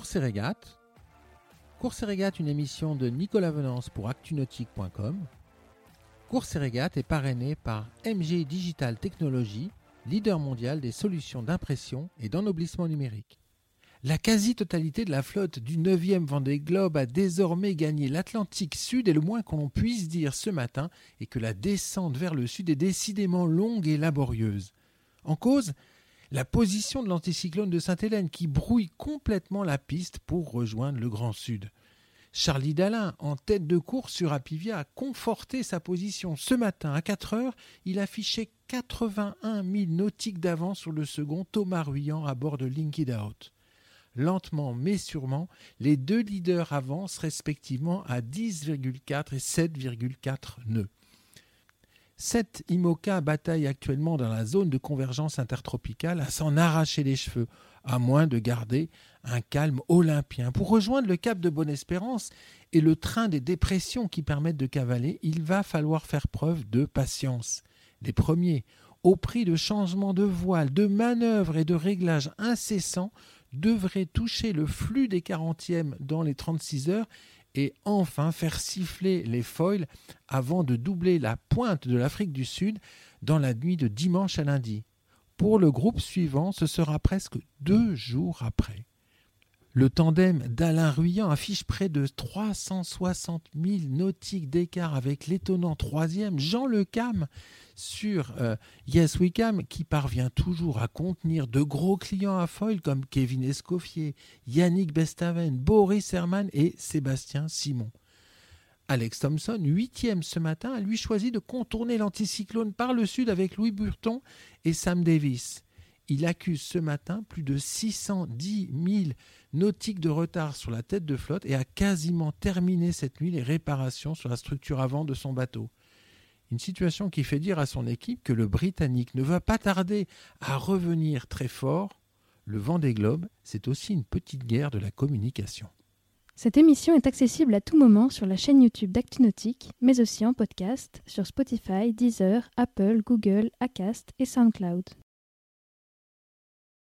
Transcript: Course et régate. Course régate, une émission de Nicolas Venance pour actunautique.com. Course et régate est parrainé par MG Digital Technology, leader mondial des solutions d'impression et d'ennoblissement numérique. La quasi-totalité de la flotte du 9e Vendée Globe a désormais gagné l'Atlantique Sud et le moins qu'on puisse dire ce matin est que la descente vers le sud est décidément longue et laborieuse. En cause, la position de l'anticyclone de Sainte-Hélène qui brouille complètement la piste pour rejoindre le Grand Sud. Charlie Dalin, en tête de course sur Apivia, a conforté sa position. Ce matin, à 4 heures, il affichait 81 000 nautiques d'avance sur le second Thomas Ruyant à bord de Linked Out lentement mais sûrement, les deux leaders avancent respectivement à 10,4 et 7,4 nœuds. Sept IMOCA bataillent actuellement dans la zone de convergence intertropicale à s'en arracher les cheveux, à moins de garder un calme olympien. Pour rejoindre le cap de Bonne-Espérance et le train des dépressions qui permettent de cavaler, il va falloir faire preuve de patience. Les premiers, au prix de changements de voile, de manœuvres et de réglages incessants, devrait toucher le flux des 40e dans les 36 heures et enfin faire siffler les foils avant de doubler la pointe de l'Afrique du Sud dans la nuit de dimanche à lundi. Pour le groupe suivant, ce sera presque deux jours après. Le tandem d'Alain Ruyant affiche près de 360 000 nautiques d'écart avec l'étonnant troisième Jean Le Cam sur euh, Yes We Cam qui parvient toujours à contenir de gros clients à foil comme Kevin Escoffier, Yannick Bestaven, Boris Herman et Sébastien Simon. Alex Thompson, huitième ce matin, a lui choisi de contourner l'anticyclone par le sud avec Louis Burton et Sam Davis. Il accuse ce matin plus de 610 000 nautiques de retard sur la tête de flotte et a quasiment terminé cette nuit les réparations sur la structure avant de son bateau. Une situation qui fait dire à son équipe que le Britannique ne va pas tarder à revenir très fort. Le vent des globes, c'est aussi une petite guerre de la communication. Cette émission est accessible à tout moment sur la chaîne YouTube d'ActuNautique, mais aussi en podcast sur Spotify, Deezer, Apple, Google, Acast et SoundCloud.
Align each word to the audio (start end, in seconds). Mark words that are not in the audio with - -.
Course 0.00 0.16
et 0.16 0.20
régate. 0.20 0.78
Course 1.78 2.04
régate, 2.04 2.40
une 2.40 2.48
émission 2.48 2.94
de 2.94 3.10
Nicolas 3.10 3.50
Venance 3.50 3.90
pour 3.90 4.08
actunautique.com. 4.08 5.26
Course 6.30 6.56
et 6.56 6.58
régate 6.58 6.96
est 6.96 7.02
parrainé 7.02 7.54
par 7.54 7.86
MG 8.06 8.46
Digital 8.46 8.96
Technology, 8.96 9.70
leader 10.06 10.38
mondial 10.38 10.80
des 10.80 10.90
solutions 10.90 11.42
d'impression 11.42 12.08
et 12.18 12.30
d'ennoblissement 12.30 12.88
numérique. 12.88 13.40
La 14.02 14.16
quasi-totalité 14.16 15.04
de 15.04 15.10
la 15.10 15.22
flotte 15.22 15.58
du 15.58 15.76
9e 15.76 16.24
Vendée 16.24 16.60
Globe 16.60 16.96
a 16.96 17.04
désormais 17.04 17.74
gagné 17.74 18.08
l'Atlantique 18.08 18.76
Sud 18.76 19.06
et 19.06 19.12
le 19.12 19.20
moins 19.20 19.42
qu'on 19.42 19.68
puisse 19.68 20.08
dire 20.08 20.32
ce 20.32 20.48
matin 20.48 20.88
est 21.20 21.26
que 21.26 21.38
la 21.38 21.52
descente 21.52 22.16
vers 22.16 22.34
le 22.34 22.46
sud 22.46 22.70
est 22.70 22.74
décidément 22.74 23.44
longue 23.44 23.86
et 23.86 23.98
laborieuse. 23.98 24.72
En 25.24 25.36
cause, 25.36 25.74
la 26.30 26.44
position 26.44 27.02
de 27.02 27.08
l'anticyclone 27.08 27.70
de 27.70 27.78
Sainte-Hélène 27.78 28.30
qui 28.30 28.46
brouille 28.46 28.90
complètement 28.96 29.64
la 29.64 29.78
piste 29.78 30.18
pour 30.20 30.52
rejoindre 30.52 31.00
le 31.00 31.08
Grand 31.08 31.32
Sud. 31.32 31.70
Charlie 32.32 32.74
Dalin, 32.74 33.14
en 33.18 33.34
tête 33.34 33.66
de 33.66 33.78
course 33.78 34.12
sur 34.12 34.32
Apivia, 34.32 34.78
a 34.78 34.84
conforté 34.84 35.64
sa 35.64 35.80
position. 35.80 36.36
Ce 36.36 36.54
matin, 36.54 36.92
à 36.92 37.02
4 37.02 37.34
heures, 37.34 37.56
il 37.84 37.98
affichait 37.98 38.52
81 38.68 39.64
000 39.64 39.86
nautiques 39.88 40.38
d'avance 40.38 40.78
sur 40.78 40.92
le 40.92 41.04
second 41.04 41.44
Thomas 41.44 41.82
Ruyant 41.82 42.24
à 42.24 42.36
bord 42.36 42.56
de 42.56 42.66
Linked 42.66 43.10
Out 43.10 43.52
lentement 44.14 44.74
mais 44.74 44.98
sûrement, 44.98 45.48
les 45.78 45.96
deux 45.96 46.20
leaders 46.20 46.72
avancent 46.72 47.18
respectivement 47.18 48.02
à 48.04 48.20
10,4 48.20 49.34
et 49.34 49.38
7,4 49.38 50.56
nœuds. 50.66 50.88
Sept 52.22 52.62
IMOCA 52.68 53.22
bataillent 53.22 53.66
actuellement 53.66 54.18
dans 54.18 54.28
la 54.28 54.44
zone 54.44 54.68
de 54.68 54.76
convergence 54.76 55.38
intertropicale 55.38 56.20
à 56.20 56.28
s'en 56.28 56.58
arracher 56.58 57.02
les 57.02 57.16
cheveux, 57.16 57.46
à 57.82 57.98
moins 57.98 58.26
de 58.26 58.38
garder 58.38 58.90
un 59.24 59.40
calme 59.40 59.80
olympien. 59.88 60.52
Pour 60.52 60.68
rejoindre 60.68 61.08
le 61.08 61.16
cap 61.16 61.40
de 61.40 61.48
Bonne-Espérance 61.48 62.28
et 62.74 62.82
le 62.82 62.94
train 62.94 63.28
des 63.28 63.40
dépressions 63.40 64.06
qui 64.06 64.20
permettent 64.20 64.58
de 64.58 64.66
cavaler, 64.66 65.18
il 65.22 65.42
va 65.42 65.62
falloir 65.62 66.04
faire 66.04 66.28
preuve 66.28 66.68
de 66.68 66.84
patience. 66.84 67.62
Les 68.02 68.12
premiers, 68.12 68.66
au 69.02 69.16
prix 69.16 69.46
de 69.46 69.56
changements 69.56 70.12
de 70.12 70.24
voile, 70.24 70.74
de 70.74 70.86
manœuvres 70.86 71.56
et 71.56 71.64
de 71.64 71.74
réglages 71.74 72.32
incessants, 72.36 73.12
devrait 73.54 74.04
toucher 74.04 74.52
le 74.52 74.66
flux 74.66 75.08
des 75.08 75.22
40e 75.22 75.94
dans 76.00 76.22
les 76.22 76.34
36 76.34 76.90
heures 76.90 77.08
et 77.54 77.74
enfin 77.84 78.32
faire 78.32 78.60
siffler 78.60 79.22
les 79.24 79.42
foils 79.42 79.86
avant 80.28 80.64
de 80.64 80.76
doubler 80.76 81.18
la 81.18 81.36
pointe 81.36 81.88
de 81.88 81.96
l'Afrique 81.96 82.32
du 82.32 82.44
Sud 82.44 82.78
dans 83.22 83.38
la 83.38 83.54
nuit 83.54 83.76
de 83.76 83.88
dimanche 83.88 84.38
à 84.38 84.44
lundi. 84.44 84.84
Pour 85.36 85.58
le 85.58 85.72
groupe 85.72 86.00
suivant, 86.00 86.52
ce 86.52 86.66
sera 86.66 86.98
presque 86.98 87.38
deux 87.60 87.94
jours 87.94 88.42
après. 88.42 88.84
Le 89.72 89.88
tandem 89.88 90.40
d'Alain 90.48 90.90
Ruyant 90.90 91.30
affiche 91.30 91.62
près 91.62 91.88
de 91.88 92.08
360 92.08 93.50
000 93.54 93.88
nautiques 93.88 94.50
d'écart 94.50 94.96
avec 94.96 95.28
l'étonnant 95.28 95.76
troisième 95.76 96.40
Jean 96.40 96.66
Le 96.66 96.84
Cam 96.84 97.28
sur 97.76 98.34
euh, 98.40 98.56
Yes 98.88 99.20
We 99.20 99.30
Cam 99.32 99.64
qui 99.64 99.84
parvient 99.84 100.28
toujours 100.28 100.82
à 100.82 100.88
contenir 100.88 101.46
de 101.46 101.62
gros 101.62 101.96
clients 101.96 102.36
à 102.36 102.48
foil 102.48 102.80
comme 102.80 103.06
Kevin 103.06 103.44
Escoffier, 103.44 104.16
Yannick 104.48 104.92
Bestaven, 104.92 105.56
Boris 105.56 106.12
Herman 106.14 106.50
et 106.52 106.74
Sébastien 106.76 107.46
Simon. 107.46 107.92
Alex 108.88 109.20
Thompson, 109.20 109.60
huitième 109.62 110.24
ce 110.24 110.40
matin, 110.40 110.72
a 110.72 110.80
lui 110.80 110.96
choisi 110.96 111.30
de 111.30 111.38
contourner 111.38 111.96
l'anticyclone 111.96 112.72
par 112.72 112.92
le 112.92 113.06
sud 113.06 113.30
avec 113.30 113.56
Louis 113.56 113.70
Burton 113.70 114.18
et 114.64 114.72
Sam 114.72 115.04
Davis. 115.04 115.62
Il 116.12 116.26
accuse 116.26 116.60
ce 116.60 116.78
matin 116.78 117.22
plus 117.28 117.44
de 117.44 117.56
610 117.56 118.68
000 118.72 119.12
nautiques 119.52 120.00
de 120.00 120.08
retard 120.08 120.56
sur 120.56 120.72
la 120.72 120.82
tête 120.82 121.04
de 121.04 121.16
flotte 121.16 121.46
et 121.46 121.54
a 121.54 121.62
quasiment 121.62 122.32
terminé 122.32 122.90
cette 122.90 123.20
nuit 123.20 123.30
les 123.30 123.44
réparations 123.44 124.16
sur 124.16 124.28
la 124.28 124.36
structure 124.36 124.80
avant 124.80 125.04
de 125.04 125.14
son 125.14 125.32
bateau. 125.32 125.70
Une 126.50 126.58
situation 126.58 127.10
qui 127.10 127.22
fait 127.22 127.38
dire 127.38 127.60
à 127.60 127.66
son 127.66 127.86
équipe 127.86 128.24
que 128.24 128.32
le 128.32 128.48
Britannique 128.48 129.14
ne 129.14 129.22
va 129.22 129.40
pas 129.40 129.56
tarder 129.56 130.08
à 130.40 130.56
revenir 130.56 131.28
très 131.28 131.46
fort. 131.46 132.00
Le 132.44 132.58
vent 132.58 132.80
des 132.80 132.92
globes, 132.92 133.28
c'est 133.44 133.68
aussi 133.68 133.92
une 133.92 134.04
petite 134.04 134.44
guerre 134.44 134.72
de 134.72 134.80
la 134.80 134.90
communication. 134.90 135.68
Cette 136.34 136.56
émission 136.56 136.96
est 136.96 137.06
accessible 137.06 137.54
à 137.54 137.60
tout 137.60 137.78
moment 137.78 138.10
sur 138.10 138.26
la 138.26 138.34
chaîne 138.34 138.62
YouTube 138.62 138.90
d'ActuNautique, 138.90 139.70
mais 139.80 140.00
aussi 140.00 140.26
en 140.26 140.32
podcast 140.32 141.02
sur 141.06 141.24
Spotify, 141.24 141.92
Deezer, 141.92 142.50
Apple, 142.56 143.02
Google, 143.06 143.50
Acast 143.60 144.10
et 144.18 144.24
SoundCloud. 144.24 144.82